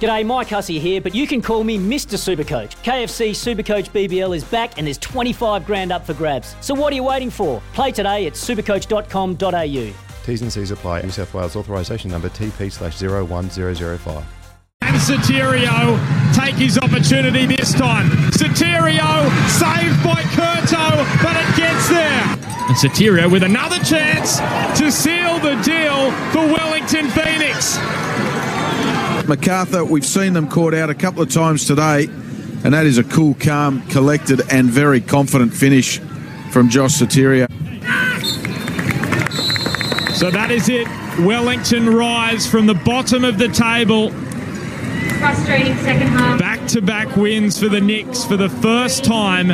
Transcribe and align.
G'day, 0.00 0.26
Mike 0.26 0.48
Hussey 0.48 0.80
here, 0.80 1.00
but 1.00 1.14
you 1.14 1.26
can 1.26 1.40
call 1.40 1.62
me 1.62 1.78
Mr. 1.78 2.18
Supercoach. 2.18 2.74
KFC 2.82 3.30
Supercoach 3.30 3.90
BBL 3.90 4.36
is 4.36 4.42
back 4.42 4.76
and 4.76 4.86
there's 4.86 4.98
25 4.98 5.64
grand 5.64 5.92
up 5.92 6.04
for 6.04 6.14
grabs. 6.14 6.56
So 6.60 6.74
what 6.74 6.92
are 6.92 6.96
you 6.96 7.04
waiting 7.04 7.30
for? 7.30 7.62
Play 7.74 7.92
today 7.92 8.26
at 8.26 8.32
supercoach.com.au. 8.32 9.94
T's 10.24 10.42
and 10.42 10.52
C's 10.52 10.70
apply. 10.72 11.02
New 11.02 11.10
South 11.10 11.32
Wales 11.32 11.54
authorisation 11.54 12.10
number 12.10 12.28
TP 12.28 12.72
slash 12.72 13.00
01005. 13.00 14.24
And 14.82 14.96
Sotirio 14.96 16.34
take 16.34 16.56
his 16.56 16.76
opportunity 16.78 17.46
this 17.46 17.72
time. 17.72 18.10
Sotirio 18.32 19.30
saved 19.48 20.02
by 20.02 20.22
Kurto, 20.34 21.22
but 21.22 21.36
it 21.36 21.56
gets 21.56 21.88
there. 21.88 22.24
And 22.66 22.76
Sotirio 22.76 23.30
with 23.30 23.44
another 23.44 23.78
chance 23.78 24.38
to 24.78 24.90
seal 24.90 25.38
the 25.38 25.54
deal 25.62 26.10
for 26.32 26.46
Wellington 26.52 27.08
Phoenix. 27.10 27.78
MacArthur, 29.28 29.84
we've 29.84 30.04
seen 30.04 30.32
them 30.32 30.48
caught 30.48 30.74
out 30.74 30.90
a 30.90 30.94
couple 30.94 31.22
of 31.22 31.30
times 31.30 31.66
today, 31.66 32.04
and 32.64 32.74
that 32.74 32.86
is 32.86 32.98
a 32.98 33.04
cool, 33.04 33.34
calm, 33.34 33.82
collected, 33.88 34.42
and 34.50 34.68
very 34.70 35.00
confident 35.00 35.52
finish 35.54 35.98
from 36.50 36.68
Josh 36.68 36.98
Sotirio. 36.98 37.48
So 40.14 40.30
that 40.30 40.50
is 40.50 40.68
it. 40.68 40.86
Wellington 41.20 41.90
rise 41.90 42.46
from 42.46 42.66
the 42.66 42.74
bottom 42.74 43.24
of 43.24 43.38
the 43.38 43.48
table. 43.48 44.10
Frustrating 45.18 45.76
second 45.78 46.08
half. 46.08 46.38
Back 46.38 46.66
to 46.68 46.80
back 46.80 47.16
wins 47.16 47.58
for 47.58 47.68
the 47.68 47.80
Nix 47.80 48.24
for 48.24 48.36
the 48.36 48.48
first 48.48 49.04
time 49.04 49.48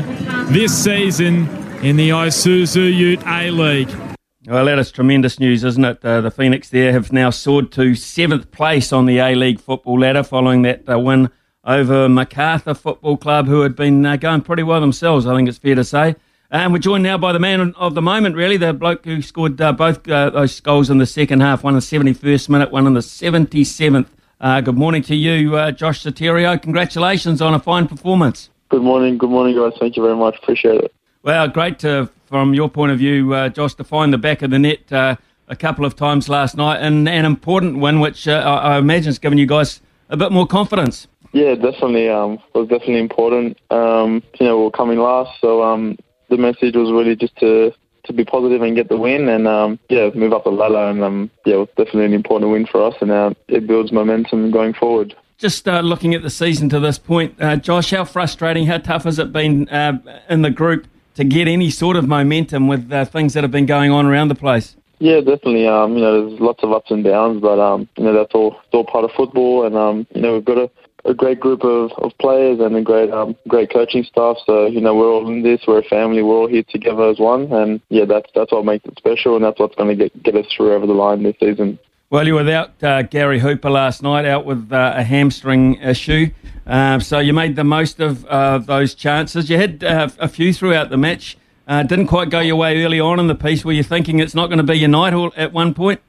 this 0.53 0.85
season 0.85 1.49
in 1.83 1.97
the 1.97 2.11
Isuzu 2.11 2.95
Ute 2.95 3.27
A 3.27 3.51
League. 3.51 4.10
Well, 4.51 4.65
that 4.65 4.81
is 4.81 4.91
tremendous 4.91 5.39
news, 5.39 5.63
isn't 5.63 5.85
it? 5.85 6.05
Uh, 6.05 6.23
the 6.23 6.31
Phoenix 6.33 6.71
there 6.71 6.91
have 6.91 7.13
now 7.13 7.31
soared 7.31 7.71
to 7.71 7.95
seventh 7.95 8.51
place 8.51 8.93
on 8.93 9.07
the 9.07 9.19
A 9.19 9.37
League 9.37 9.61
football 9.61 10.01
ladder 10.01 10.25
following 10.25 10.63
that 10.63 10.89
uh, 10.91 10.99
win 10.99 11.31
over 11.65 12.09
Macarthur 12.09 12.75
Football 12.75 13.17
Club, 13.17 13.47
who 13.47 13.61
had 13.61 13.77
been 13.77 14.05
uh, 14.05 14.17
going 14.17 14.41
pretty 14.41 14.65
well 14.65 14.81
themselves, 14.81 15.25
I 15.25 15.37
think 15.37 15.49
it's 15.49 15.59
fair 15.59 15.77
to 15.77 15.85
say. 15.85 16.17
And 16.51 16.73
we're 16.73 16.81
joined 16.81 17.05
now 17.05 17.17
by 17.17 17.33
the 17.33 17.39
man 17.39 17.75
of 17.77 17.95
the 17.95 18.03
moment, 18.03 18.35
really, 18.35 18.57
the 18.57 18.73
bloke 18.73 19.05
who 19.05 19.23
scored 19.23 19.61
uh, 19.61 19.71
both 19.71 20.09
uh, 20.09 20.31
those 20.31 20.59
goals 20.59 20.91
in 20.91 20.99
the 20.99 21.07
second 21.07 21.43
half, 21.43 21.63
one 21.63 21.75
in 21.75 21.79
the 21.79 21.87
71st 21.87 22.49
minute, 22.49 22.73
one 22.73 22.89
in 22.89 22.95
the 22.95 23.01
77th. 23.01 24.09
Uh, 24.41 24.61
good 24.61 24.77
morning 24.77 25.03
to 25.03 25.15
you, 25.15 25.51
Josh 25.71 26.03
Sotirio. 26.03 26.61
Congratulations 26.61 27.41
on 27.41 27.55
a 27.55 27.61
fine 27.61 27.87
performance. 27.87 28.51
Good 28.69 28.83
morning, 28.83 29.17
good 29.17 29.31
morning, 29.31 29.55
guys. 29.55 29.79
Thank 29.79 29.95
you 29.95 30.03
very 30.03 30.17
much. 30.17 30.37
Appreciate 30.43 30.81
it. 30.81 30.93
Well, 31.23 31.47
great 31.47 31.79
to, 31.81 32.11
from 32.31 32.55
your 32.55 32.71
point 32.71 32.93
of 32.93 32.99
view, 32.99 33.35
uh, 33.35 33.49
Josh, 33.49 33.75
to 33.75 33.85
find 33.85 34.13
the 34.13 34.19
back 34.19 34.41
of 34.41 34.51
the 34.51 34.59
net 34.59 34.91
uh, 34.93 35.17
a 35.49 35.57
couple 35.57 35.85
of 35.85 35.97
times 35.97 36.29
last 36.29 36.57
night, 36.57 36.79
and 36.81 37.09
an 37.09 37.25
important 37.25 37.79
one, 37.79 37.99
which 37.99 38.29
uh, 38.29 38.35
I, 38.47 38.75
I 38.75 38.79
imagine 38.79 39.07
has 39.07 39.19
given 39.19 39.37
you 39.37 39.47
guys 39.47 39.81
a 40.09 40.17
bit 40.17 40.31
more 40.31 40.47
confidence. 40.47 41.09
Yeah, 41.33 41.57
definitely. 41.57 42.09
Um, 42.09 42.35
it 42.55 42.59
was 42.59 42.69
definitely 42.69 43.01
important. 43.01 43.59
Um, 43.71 44.23
you 44.39 44.47
know, 44.47 44.61
we 44.61 44.67
are 44.67 44.71
coming 44.71 44.99
last, 44.99 45.41
so 45.41 45.63
um, 45.63 45.99
the 46.29 46.37
message 46.37 46.77
was 46.77 46.91
really 46.93 47.17
just 47.17 47.37
to 47.37 47.75
to 48.05 48.13
be 48.15 48.25
positive 48.25 48.63
and 48.63 48.77
get 48.77 48.89
the 48.89 48.97
win, 48.97 49.29
and 49.29 49.49
um, 49.49 49.79
yeah, 49.89 50.11
move 50.15 50.33
up 50.33 50.45
the 50.45 50.51
ladder. 50.51 50.89
And 50.89 51.03
um, 51.03 51.31
yeah, 51.45 51.55
it 51.55 51.59
was 51.59 51.69
definitely 51.77 52.07
an 52.07 52.15
important 52.15 52.53
win 52.53 52.65
for 52.65 52.87
us, 52.87 52.95
and 53.01 53.11
uh, 53.11 53.35
it 53.49 53.67
builds 53.67 53.91
momentum 53.91 54.53
going 54.53 54.73
forward. 54.73 55.17
Just 55.37 55.69
uh, 55.69 55.81
looking 55.81 56.15
at 56.15 56.23
the 56.23 56.31
season 56.31 56.69
to 56.69 56.79
this 56.79 56.99
point, 56.99 57.35
uh, 57.41 57.57
Josh, 57.57 57.91
how 57.91 58.05
frustrating, 58.05 58.67
how 58.67 58.79
tough 58.79 59.05
has 59.05 59.19
it 59.19 59.33
been 59.33 59.69
uh, 59.69 59.99
in 60.29 60.43
the 60.43 60.51
group 60.51 60.87
to 61.21 61.25
get 61.25 61.47
any 61.47 61.71
sort 61.71 61.97
of 61.97 62.09
momentum 62.09 62.67
with 62.67 62.91
uh, 62.91 63.05
things 63.05 63.35
that 63.35 63.45
have 63.45 63.51
been 63.53 63.67
going 63.67 63.91
on 63.91 64.07
around 64.07 64.29
the 64.29 64.35
place? 64.35 64.77
Yeah, 64.99 65.21
definitely. 65.21 65.67
Um, 65.67 65.95
you 65.95 66.01
know, 66.01 66.29
there's 66.29 66.41
lots 66.41 66.63
of 66.63 66.73
ups 66.73 66.91
and 66.91 67.05
downs, 67.05 67.41
but 67.41 67.59
um, 67.59 67.89
you 67.97 68.05
know 68.05 68.13
that's 68.13 68.35
all, 68.35 68.57
it's 68.65 68.75
all 68.75 68.85
part 68.85 69.05
of 69.05 69.11
football, 69.13 69.67
and 69.67 69.77
um, 69.77 70.07
you 70.15 70.21
know 70.21 70.35
we've 70.35 70.45
got 70.45 70.59
a 70.59 70.71
a 71.05 71.15
great 71.15 71.41
group 71.41 71.65
of, 71.65 71.91
of 71.99 72.13
players 72.19 72.61
and 72.61 72.77
a 72.77 72.83
great 72.83 73.11
um, 73.11 73.37
great 73.49 73.73
coaching 73.73 74.05
staff. 74.05 74.37
So 74.45 74.67
you 74.67 74.81
know 74.81 74.95
we're 74.95 75.11
all 75.11 75.29
in 75.29 75.43
this. 75.43 75.63
We're 75.67 75.81
a 75.81 75.85
family. 75.85 76.23
We're 76.23 76.35
all 76.35 76.49
here 76.49 76.65
together 76.69 77.09
as 77.09 77.19
one. 77.19 77.53
And 77.53 77.81
yeah, 77.89 78.05
that's 78.05 78.31
that's 78.35 78.53
what 78.53 78.65
makes 78.65 78.85
it 78.85 78.97
special, 78.99 79.37
and 79.37 79.45
that's 79.45 79.59
what's 79.59 79.75
going 79.77 79.97
to 79.97 79.97
get 79.97 80.23
get 80.23 80.37
us 80.37 80.47
through 80.55 80.75
over 80.75 80.87
the 80.87 80.93
line 80.93 81.23
this 81.23 81.37
season. 81.41 81.79
Well, 82.13 82.27
you 82.27 82.35
were 82.35 82.41
without 82.41 82.83
uh, 82.83 83.03
Gary 83.03 83.39
Hooper 83.39 83.71
last 83.71 84.03
night, 84.03 84.25
out 84.25 84.45
with 84.45 84.73
uh, 84.73 84.95
a 84.97 85.05
hamstring 85.05 85.77
issue. 85.77 86.33
Uh, 86.67 86.99
so 86.99 87.21
you 87.21 87.33
made 87.33 87.55
the 87.55 87.63
most 87.63 88.01
of 88.01 88.25
uh, 88.25 88.59
those 88.59 88.97
chances. 88.97 89.49
You 89.49 89.59
had 89.59 89.85
uh, 89.85 90.09
a 90.19 90.27
few 90.27 90.53
throughout 90.53 90.91
the 90.91 90.97
match. 90.97 91.39
Uh, 91.69 91.85
didn't 91.85 92.09
quite 92.09 92.29
go 92.29 92.41
your 92.41 92.57
way 92.57 92.83
early 92.83 92.99
on 92.99 93.21
in 93.21 93.29
the 93.29 93.37
piece. 93.37 93.65
Were 93.65 93.71
you 93.71 93.85
thinking 93.85 94.19
it's 94.19 94.35
not 94.35 94.49
going 94.49 94.59
to 94.59 94.65
be 94.65 94.77
your 94.77 94.89
night 94.89 95.15
at 95.37 95.53
one 95.53 95.73
point? 95.73 96.01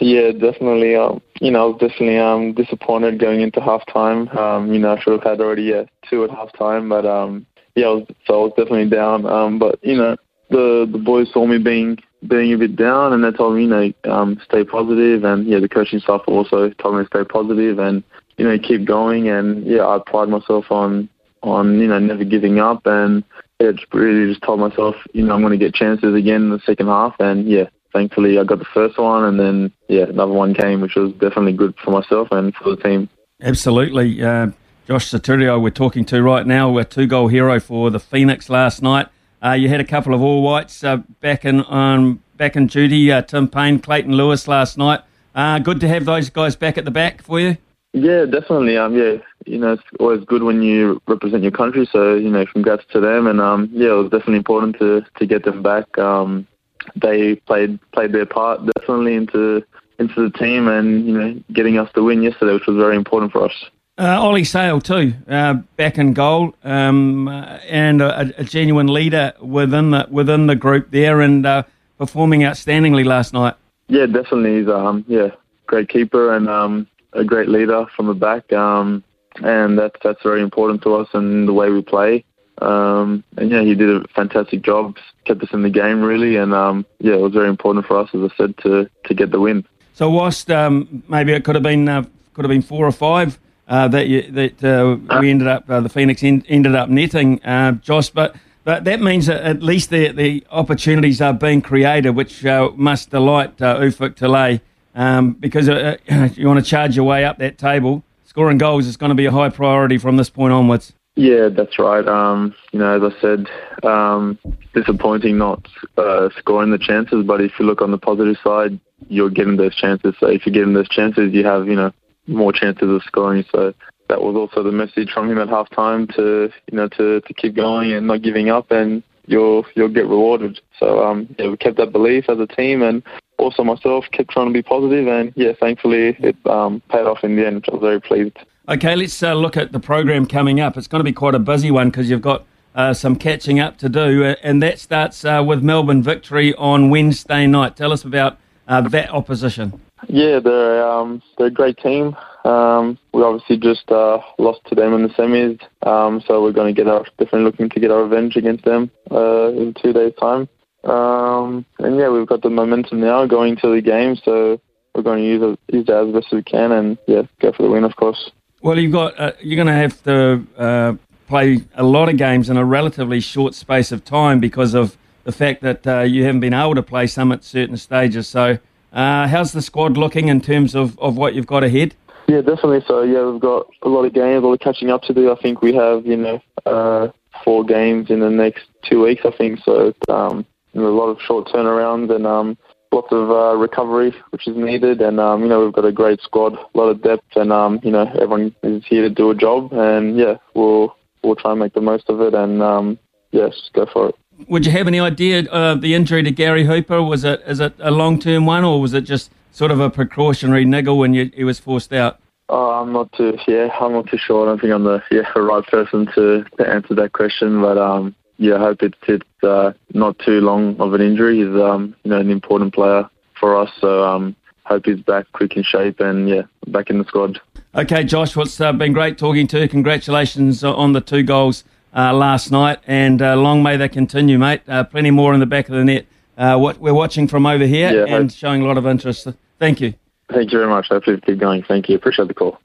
Yeah, 0.00 0.30
definitely. 0.32 0.96
Um, 0.96 1.20
you 1.42 1.50
know, 1.50 1.64
I 1.64 1.66
was 1.66 1.80
definitely 1.80 2.16
um, 2.16 2.54
disappointed 2.54 3.18
going 3.18 3.42
into 3.42 3.60
halftime. 3.60 4.34
Um, 4.34 4.72
you 4.72 4.78
know, 4.78 4.94
I 4.94 5.00
should 5.00 5.12
have 5.12 5.22
had 5.22 5.42
already 5.42 5.74
uh, 5.74 5.84
two 6.08 6.24
at 6.24 6.30
halftime, 6.30 6.88
but 6.88 7.04
um, 7.04 7.44
yeah, 7.74 7.88
I 7.88 7.90
was, 7.90 8.06
so 8.26 8.40
I 8.40 8.44
was 8.44 8.52
definitely 8.56 8.88
down. 8.88 9.26
Um, 9.26 9.58
but 9.58 9.80
you 9.82 9.98
know, 9.98 10.16
the 10.48 10.88
the 10.90 10.98
boys 10.98 11.30
saw 11.30 11.46
me 11.46 11.58
being 11.58 11.98
being 12.26 12.52
a 12.52 12.58
bit 12.58 12.76
down, 12.76 13.12
and 13.12 13.24
they 13.24 13.30
told 13.30 13.56
me, 13.56 13.62
you 13.62 13.68
know, 13.68 13.92
um, 14.04 14.40
stay 14.44 14.64
positive, 14.64 15.24
and 15.24 15.46
yeah, 15.46 15.58
the 15.58 15.68
coaching 15.68 16.00
staff 16.00 16.22
also 16.26 16.70
told 16.70 16.96
me 16.96 17.02
to 17.02 17.06
stay 17.06 17.24
positive 17.24 17.78
and 17.78 18.02
you 18.36 18.44
know 18.46 18.58
keep 18.58 18.84
going, 18.84 19.28
and 19.28 19.66
yeah, 19.66 19.86
I 19.86 19.98
pride 20.04 20.28
myself 20.28 20.70
on 20.70 21.08
on 21.42 21.78
you 21.78 21.86
know 21.86 21.98
never 21.98 22.24
giving 22.24 22.58
up, 22.58 22.82
and 22.86 23.24
yeah, 23.60 23.72
just 23.72 23.92
really 23.92 24.30
just 24.30 24.42
told 24.42 24.60
myself, 24.60 24.96
you 25.12 25.24
know, 25.24 25.34
I'm 25.34 25.40
going 25.40 25.58
to 25.58 25.64
get 25.64 25.74
chances 25.74 26.14
again 26.14 26.42
in 26.42 26.50
the 26.50 26.60
second 26.60 26.86
half, 26.86 27.14
and 27.20 27.48
yeah, 27.48 27.68
thankfully 27.92 28.38
I 28.38 28.44
got 28.44 28.58
the 28.58 28.66
first 28.66 28.98
one, 28.98 29.24
and 29.24 29.40
then 29.40 29.72
yeah, 29.88 30.04
another 30.04 30.32
one 30.32 30.54
came, 30.54 30.80
which 30.80 30.96
was 30.96 31.12
definitely 31.12 31.52
good 31.52 31.74
for 31.82 31.90
myself 31.90 32.28
and 32.30 32.54
for 32.54 32.76
the 32.76 32.82
team. 32.82 33.08
Absolutely, 33.40 34.22
uh, 34.22 34.48
Josh 34.86 35.10
Sotirio, 35.10 35.60
we're 35.60 35.70
talking 35.70 36.04
to 36.06 36.22
right 36.22 36.46
now, 36.46 36.76
a 36.78 36.84
two-goal 36.84 37.28
hero 37.28 37.58
for 37.60 37.90
the 37.90 38.00
Phoenix 38.00 38.48
last 38.48 38.82
night. 38.82 39.08
Uh, 39.44 39.52
you 39.52 39.68
had 39.68 39.80
a 39.80 39.84
couple 39.84 40.14
of 40.14 40.22
All 40.22 40.42
Whites 40.42 40.82
uh, 40.82 40.98
back 41.20 41.44
in 41.44 41.64
um, 41.68 42.22
back 42.36 42.56
in 42.56 42.66
duty, 42.66 43.12
uh, 43.12 43.22
Tim 43.22 43.48
Payne, 43.48 43.78
Clayton 43.78 44.12
Lewis 44.12 44.48
last 44.48 44.78
night. 44.78 45.00
Uh, 45.34 45.58
good 45.58 45.80
to 45.80 45.88
have 45.88 46.04
those 46.04 46.30
guys 46.30 46.56
back 46.56 46.78
at 46.78 46.84
the 46.84 46.90
back 46.90 47.22
for 47.22 47.38
you. 47.38 47.56
Yeah, 47.92 48.24
definitely. 48.24 48.76
Um, 48.76 48.94
yeah, 48.94 49.16
you 49.46 49.58
know, 49.58 49.72
it's 49.72 49.82
always 50.00 50.24
good 50.24 50.42
when 50.42 50.62
you 50.62 51.00
represent 51.06 51.42
your 51.42 51.52
country. 51.52 51.88
So, 51.90 52.14
you 52.14 52.30
know, 52.30 52.44
congrats 52.46 52.84
to 52.92 53.00
them. 53.00 53.26
And 53.26 53.40
um, 53.40 53.70
yeah, 53.72 53.90
it 53.90 53.94
was 53.94 54.10
definitely 54.10 54.36
important 54.36 54.78
to 54.78 55.04
to 55.18 55.26
get 55.26 55.44
them 55.44 55.62
back. 55.62 55.96
Um, 55.98 56.46
they 56.94 57.36
played 57.36 57.78
played 57.92 58.12
their 58.12 58.26
part 58.26 58.60
definitely 58.76 59.14
into 59.14 59.62
into 59.98 60.28
the 60.28 60.38
team 60.38 60.68
and 60.68 61.06
you 61.06 61.18
know 61.18 61.42
getting 61.52 61.78
us 61.78 61.90
the 61.94 62.02
win 62.02 62.22
yesterday, 62.22 62.52
which 62.52 62.66
was 62.66 62.76
very 62.76 62.96
important 62.96 63.32
for 63.32 63.44
us. 63.44 63.64
Uh, 63.98 64.20
Ollie 64.20 64.44
Sail 64.44 64.78
too, 64.78 65.14
uh, 65.26 65.54
back 65.76 65.96
in 65.96 66.12
goal, 66.12 66.54
um, 66.64 67.28
and 67.28 68.02
a, 68.02 68.38
a, 68.38 68.44
genuine 68.44 68.88
leader 68.88 69.32
within 69.40 69.90
the 69.90 70.06
within 70.10 70.46
the 70.48 70.54
group 70.54 70.90
there, 70.90 71.22
and 71.22 71.46
uh, 71.46 71.62
performing 71.96 72.40
outstandingly 72.40 73.06
last 73.06 73.32
night. 73.32 73.54
Yeah, 73.88 74.04
definitely. 74.04 74.58
He's 74.58 74.68
um, 74.68 75.06
yeah, 75.08 75.28
great 75.66 75.88
keeper 75.88 76.36
and 76.36 76.46
um, 76.46 76.86
a 77.14 77.24
great 77.24 77.48
leader 77.48 77.86
from 77.96 78.08
the 78.08 78.14
back, 78.14 78.52
um, 78.52 79.02
and 79.36 79.78
that's 79.78 79.96
that's 80.04 80.22
very 80.22 80.42
important 80.42 80.82
to 80.82 80.94
us 80.96 81.08
and 81.14 81.48
the 81.48 81.54
way 81.54 81.70
we 81.70 81.80
play. 81.80 82.22
Um, 82.60 83.24
and 83.38 83.50
yeah, 83.50 83.62
he 83.62 83.74
did 83.74 83.88
a 83.88 84.06
fantastic 84.08 84.60
job, 84.60 84.98
kept 85.24 85.42
us 85.42 85.54
in 85.54 85.62
the 85.62 85.70
game 85.70 86.02
really, 86.02 86.36
and 86.36 86.52
um, 86.52 86.84
yeah, 86.98 87.14
it 87.14 87.20
was 87.20 87.32
very 87.32 87.48
important 87.48 87.86
for 87.86 87.98
us, 87.98 88.10
as 88.12 88.30
I 88.30 88.36
said, 88.36 88.58
to 88.58 88.90
to 89.06 89.14
get 89.14 89.30
the 89.30 89.40
win. 89.40 89.64
So 89.94 90.10
whilst 90.10 90.50
um, 90.50 91.02
maybe 91.08 91.32
it 91.32 91.44
could 91.44 91.54
have 91.54 91.64
been 91.64 91.88
uh, 91.88 92.04
could 92.34 92.44
have 92.44 92.50
been 92.50 92.60
four 92.60 92.86
or 92.86 92.92
five 92.92 93.38
uh, 93.68 93.88
that 93.88 94.08
you, 94.08 94.30
that 94.30 94.64
uh, 94.64 94.96
we 95.20 95.30
ended 95.30 95.48
up 95.48 95.68
uh, 95.68 95.80
the 95.80 95.88
Phoenix 95.88 96.22
en- 96.22 96.44
ended 96.48 96.74
up 96.74 96.88
netting, 96.88 97.42
uh, 97.44 97.72
Josh, 97.72 98.10
but. 98.10 98.36
But 98.64 98.82
that 98.82 99.00
means 99.00 99.26
that 99.26 99.44
at 99.44 99.62
least 99.62 99.90
the, 99.90 100.10
the 100.10 100.44
opportunities 100.50 101.20
are 101.20 101.32
being 101.32 101.62
created, 101.62 102.16
which 102.16 102.44
uh, 102.44 102.72
must 102.74 103.10
delight 103.10 103.58
Ufuk 103.58 104.16
Talay 104.16 104.60
um, 104.92 105.34
because 105.34 105.68
you 106.36 106.48
want 106.48 106.58
to 106.58 106.68
charge 106.68 106.96
your 106.96 107.04
way 107.04 107.24
up 107.24 107.38
that 107.38 107.58
table. 107.58 108.02
scoring 108.24 108.58
goals 108.58 108.88
is 108.88 108.96
going 108.96 109.10
to 109.10 109.14
be 109.14 109.26
a 109.26 109.30
high 109.30 109.50
priority 109.50 109.98
from 109.98 110.16
this 110.16 110.30
point 110.30 110.52
onwards. 110.52 110.94
Yeah, 111.14 111.48
that's 111.48 111.78
right. 111.78 112.06
Um, 112.06 112.54
you 112.72 112.78
know, 112.78 113.02
as 113.02 113.14
I 113.14 113.20
said, 113.20 113.46
um, 113.82 114.38
disappointing 114.74 115.38
not 115.38 115.66
uh, 115.96 116.28
scoring 116.38 116.70
the 116.70 116.78
chances, 116.78 117.24
but 117.24 117.40
if 117.40 117.52
you 117.58 117.64
look 117.64 117.80
on 117.80 117.90
the 117.90 117.98
positive 117.98 118.36
side, 118.44 118.78
you're 119.08 119.30
getting 119.30 119.56
those 119.56 119.74
chances. 119.74 120.14
So 120.20 120.26
if 120.26 120.44
you're 120.44 120.52
getting 120.52 120.74
those 120.74 120.88
chances, 120.88 121.32
you 121.32 121.44
have, 121.44 121.68
you 121.68 121.76
know, 121.76 121.92
more 122.26 122.52
chances 122.52 122.88
of 122.88 123.02
scoring. 123.04 123.44
So 123.52 123.74
that 124.08 124.22
was 124.22 124.36
also 124.36 124.62
the 124.62 124.72
message 124.72 125.10
from 125.12 125.30
him 125.30 125.38
at 125.38 125.48
halftime 125.48 126.12
to, 126.16 126.50
you 126.70 126.76
know, 126.76 126.88
to, 126.88 127.20
to 127.20 127.34
keep 127.34 127.54
going 127.54 127.92
and 127.92 128.06
not 128.06 128.22
giving 128.22 128.48
up 128.48 128.70
and 128.70 129.02
you'll 129.26 129.66
you'll 129.74 129.88
get 129.88 130.06
rewarded. 130.06 130.60
So 130.78 131.04
um, 131.04 131.34
yeah, 131.38 131.48
we 131.48 131.56
kept 131.56 131.76
that 131.78 131.92
belief 131.92 132.28
as 132.28 132.38
a 132.38 132.46
team 132.46 132.82
and 132.82 133.02
also 133.38 133.64
myself 133.64 134.04
kept 134.12 134.30
trying 134.30 134.46
to 134.46 134.52
be 134.52 134.62
positive 134.62 135.08
and 135.08 135.32
yeah, 135.36 135.52
thankfully 135.58 136.16
it 136.20 136.36
um, 136.46 136.80
paid 136.90 137.06
off 137.06 137.18
in 137.22 137.36
the 137.36 137.46
end, 137.46 137.64
I 137.68 137.72
was 137.72 137.80
very 137.80 138.00
pleased. 138.00 138.38
Okay, 138.68 138.96
let's 138.96 139.22
uh, 139.22 139.34
look 139.34 139.56
at 139.56 139.72
the 139.72 139.78
program 139.78 140.26
coming 140.26 140.60
up. 140.60 140.76
It's 140.76 140.88
going 140.88 141.00
to 141.00 141.04
be 141.04 141.12
quite 141.12 141.34
a 141.34 141.38
busy 141.38 141.70
one 141.70 141.90
because 141.90 142.10
you've 142.10 142.22
got 142.22 142.44
uh, 142.74 142.92
some 142.92 143.16
catching 143.16 143.60
up 143.60 143.78
to 143.78 143.88
do, 143.88 144.24
uh, 144.24 144.34
and 144.42 144.62
that 144.62 144.78
starts 144.78 145.24
uh, 145.24 145.42
with 145.46 145.62
Melbourne 145.62 146.02
victory 146.02 146.52
on 146.54 146.90
Wednesday 146.90 147.46
night. 147.46 147.76
Tell 147.76 147.92
us 147.92 148.04
about 148.04 148.38
uh, 148.66 148.80
that 148.88 149.10
opposition. 149.10 149.80
Yeah, 150.08 150.40
they're 150.40 150.86
um, 150.86 151.22
they're 151.38 151.48
a 151.48 151.50
great 151.50 151.78
team. 151.78 152.16
Um, 152.44 152.98
we 153.12 153.22
obviously 153.22 153.56
just 153.56 153.90
uh, 153.90 154.18
lost 154.38 154.60
to 154.66 154.74
them 154.74 154.94
in 154.94 155.02
the 155.02 155.08
semis, 155.10 155.60
um, 155.86 156.22
so 156.26 156.42
we're 156.42 156.52
going 156.52 156.72
to 156.72 156.78
get 156.80 156.88
our 156.88 157.04
definitely 157.18 157.42
looking 157.42 157.68
to 157.70 157.80
get 157.80 157.90
our 157.90 158.04
revenge 158.04 158.36
against 158.36 158.64
them 158.64 158.90
in 159.10 159.74
two 159.82 159.92
days' 159.92 160.12
time. 160.20 160.48
Um, 160.84 161.64
and 161.80 161.96
yeah, 161.96 162.08
we've 162.08 162.26
got 162.26 162.42
the 162.42 162.50
momentum 162.50 163.00
now 163.00 163.26
going 163.26 163.56
to 163.56 163.74
the 163.74 163.80
game, 163.80 164.16
so 164.24 164.60
we're 164.94 165.02
going 165.02 165.22
to 165.22 165.28
use 165.28 165.42
it, 165.42 165.74
use 165.74 165.86
that 165.86 166.06
as 166.06 166.12
best 166.12 166.26
as 166.32 166.36
we 166.36 166.42
can, 166.42 166.72
and 166.72 166.98
yeah, 167.06 167.22
go 167.40 167.52
for 167.52 167.64
the 167.64 167.70
win, 167.70 167.84
of 167.84 167.96
course. 167.96 168.30
Well, 168.62 168.78
you've 168.78 168.92
got 168.92 169.18
uh, 169.18 169.32
you're 169.40 169.62
going 169.62 169.66
to 169.66 169.72
have 169.72 170.02
to 170.04 170.46
uh, 170.56 170.94
play 171.26 171.62
a 171.74 171.82
lot 171.82 172.08
of 172.08 172.16
games 172.16 172.48
in 172.48 172.56
a 172.56 172.64
relatively 172.64 173.20
short 173.20 173.54
space 173.54 173.92
of 173.92 174.04
time 174.04 174.40
because 174.40 174.74
of 174.74 174.96
the 175.26 175.32
fact 175.32 175.60
that 175.62 175.86
uh, 175.86 176.00
you 176.02 176.24
haven't 176.24 176.40
been 176.40 176.54
able 176.54 176.76
to 176.76 176.82
play 176.82 177.08
some 177.08 177.32
at 177.32 177.42
certain 177.42 177.76
stages. 177.76 178.28
So, 178.28 178.58
uh, 178.92 179.26
how's 179.26 179.52
the 179.52 179.60
squad 179.60 179.98
looking 179.98 180.28
in 180.28 180.40
terms 180.40 180.76
of, 180.76 180.96
of 181.00 181.16
what 181.16 181.34
you've 181.34 181.48
got 181.48 181.64
ahead? 181.64 181.96
Yeah, 182.28 182.42
definitely. 182.42 182.84
So, 182.86 183.02
yeah, 183.02 183.28
we've 183.28 183.40
got 183.40 183.66
a 183.82 183.88
lot 183.88 184.04
of 184.04 184.14
games, 184.14 184.42
a 184.42 184.46
lot 184.46 184.54
of 184.54 184.60
catching 184.60 184.88
up 184.88 185.02
to 185.02 185.12
do. 185.12 185.32
I 185.32 185.36
think 185.42 185.62
we 185.62 185.74
have, 185.74 186.06
you 186.06 186.16
know, 186.16 186.40
uh, 186.64 187.08
four 187.44 187.64
games 187.64 188.08
in 188.08 188.20
the 188.20 188.30
next 188.30 188.66
two 188.88 189.02
weeks. 189.02 189.22
I 189.24 189.32
think 189.32 189.58
so. 189.64 189.92
Um, 190.08 190.46
a 190.74 190.80
lot 190.80 191.08
of 191.08 191.20
short 191.20 191.48
turnarounds 191.48 192.14
and 192.14 192.24
um, 192.24 192.56
lots 192.92 193.08
of 193.10 193.28
uh, 193.28 193.56
recovery, 193.56 194.14
which 194.30 194.46
is 194.46 194.56
needed. 194.56 195.00
And 195.00 195.18
um, 195.18 195.42
you 195.42 195.48
know, 195.48 195.64
we've 195.64 195.72
got 195.72 195.84
a 195.84 195.92
great 195.92 196.20
squad, 196.20 196.54
a 196.54 196.78
lot 196.78 196.88
of 196.88 197.02
depth, 197.02 197.34
and 197.34 197.52
um, 197.52 197.80
you 197.82 197.90
know, 197.90 198.06
everyone 198.14 198.54
is 198.62 198.84
here 198.86 199.02
to 199.02 199.10
do 199.10 199.30
a 199.30 199.34
job. 199.34 199.72
And 199.72 200.16
yeah, 200.16 200.36
we'll 200.54 200.96
we'll 201.24 201.36
try 201.36 201.50
and 201.50 201.60
make 201.60 201.74
the 201.74 201.80
most 201.80 202.08
of 202.08 202.20
it. 202.20 202.34
And 202.34 202.62
um, 202.62 202.98
yes, 203.32 203.70
go 203.72 203.86
for 203.92 204.10
it. 204.10 204.14
Would 204.48 204.64
you 204.64 204.72
have 204.72 204.86
any 204.86 205.00
idea 205.00 205.44
of 205.50 205.80
the 205.80 205.94
injury 205.94 206.22
to 206.22 206.30
Gary 206.30 206.64
Hooper? 206.64 207.02
Was 207.02 207.24
it 207.24 207.42
is 207.46 207.58
it 207.58 207.74
a 207.80 207.90
long 207.90 208.18
term 208.20 208.46
one, 208.46 208.64
or 208.64 208.80
was 208.80 208.94
it 208.94 209.02
just 209.02 209.30
sort 209.50 209.70
of 209.70 209.80
a 209.80 209.90
precautionary 209.90 210.64
niggle 210.64 210.98
when 210.98 211.14
you, 211.14 211.30
he 211.34 211.42
was 211.42 211.58
forced 211.58 211.92
out? 211.92 212.20
Oh, 212.48 212.70
I'm 212.70 212.92
not 212.92 213.12
too 213.12 213.36
yeah, 213.48 213.68
I'm 213.80 213.92
not 213.92 214.08
too 214.08 214.18
sure. 214.18 214.46
I 214.46 214.50
don't 214.50 214.60
think 214.60 214.72
I'm 214.72 214.84
the 214.84 215.02
yeah 215.10 215.22
the 215.34 215.42
right 215.42 215.66
person 215.66 216.06
to, 216.14 216.44
to 216.58 216.68
answer 216.68 216.94
that 216.94 217.12
question, 217.12 217.60
but 217.60 217.76
um, 217.76 218.14
yeah, 218.38 218.54
I 218.54 218.58
hope 218.58 218.82
it's 218.82 218.98
it's 219.08 219.44
uh, 219.44 219.72
not 219.94 220.18
too 220.20 220.40
long 220.40 220.76
of 220.80 220.94
an 220.94 221.00
injury. 221.00 221.38
He's 221.38 221.60
um, 221.60 221.96
you 222.04 222.10
know 222.10 222.20
an 222.20 222.30
important 222.30 222.72
player 222.72 223.08
for 223.40 223.56
us, 223.56 223.70
so 223.80 224.04
um, 224.04 224.36
hope 224.64 224.86
he's 224.86 225.00
back 225.00 225.26
quick 225.32 225.56
in 225.56 225.64
shape 225.64 225.98
and 225.98 226.28
yeah, 226.28 226.42
back 226.68 226.88
in 226.88 226.98
the 226.98 227.04
squad. 227.04 227.40
Okay, 227.74 228.04
Josh, 228.04 228.36
well, 228.36 228.46
it's 228.46 228.60
uh, 228.60 228.72
been 228.72 228.92
great 228.92 229.18
talking 229.18 229.48
to 229.48 229.60
you. 229.60 229.68
Congratulations 229.68 230.62
on 230.62 230.92
the 230.92 231.00
two 231.00 231.24
goals 231.24 231.64
uh, 231.94 232.12
last 232.12 232.50
night, 232.50 232.78
and 232.86 233.20
uh, 233.20 233.36
long 233.36 233.62
may 233.62 233.76
they 233.76 233.88
continue, 233.88 234.38
mate. 234.38 234.62
Uh, 234.68 234.84
plenty 234.84 235.10
more 235.10 235.34
in 235.34 235.40
the 235.40 235.46
back 235.46 235.68
of 235.68 235.74
the 235.74 235.84
net. 235.84 236.06
Uh, 236.36 236.56
what 236.56 236.78
we're 236.78 236.94
watching 236.94 237.26
from 237.26 237.46
over 237.46 237.64
here 237.64 238.06
yeah, 238.06 238.16
and 238.16 238.32
showing 238.32 238.62
a 238.62 238.66
lot 238.66 238.76
of 238.76 238.86
interest. 238.86 239.26
Thank 239.58 239.80
you. 239.80 239.94
Thank 240.30 240.52
you 240.52 240.58
very 240.58 240.70
much. 240.70 240.88
Hopefully, 240.88 241.20
keep 241.24 241.38
going. 241.38 241.62
Thank 241.62 241.88
you. 241.88 241.96
Appreciate 241.96 242.28
the 242.28 242.34
call. 242.34 242.58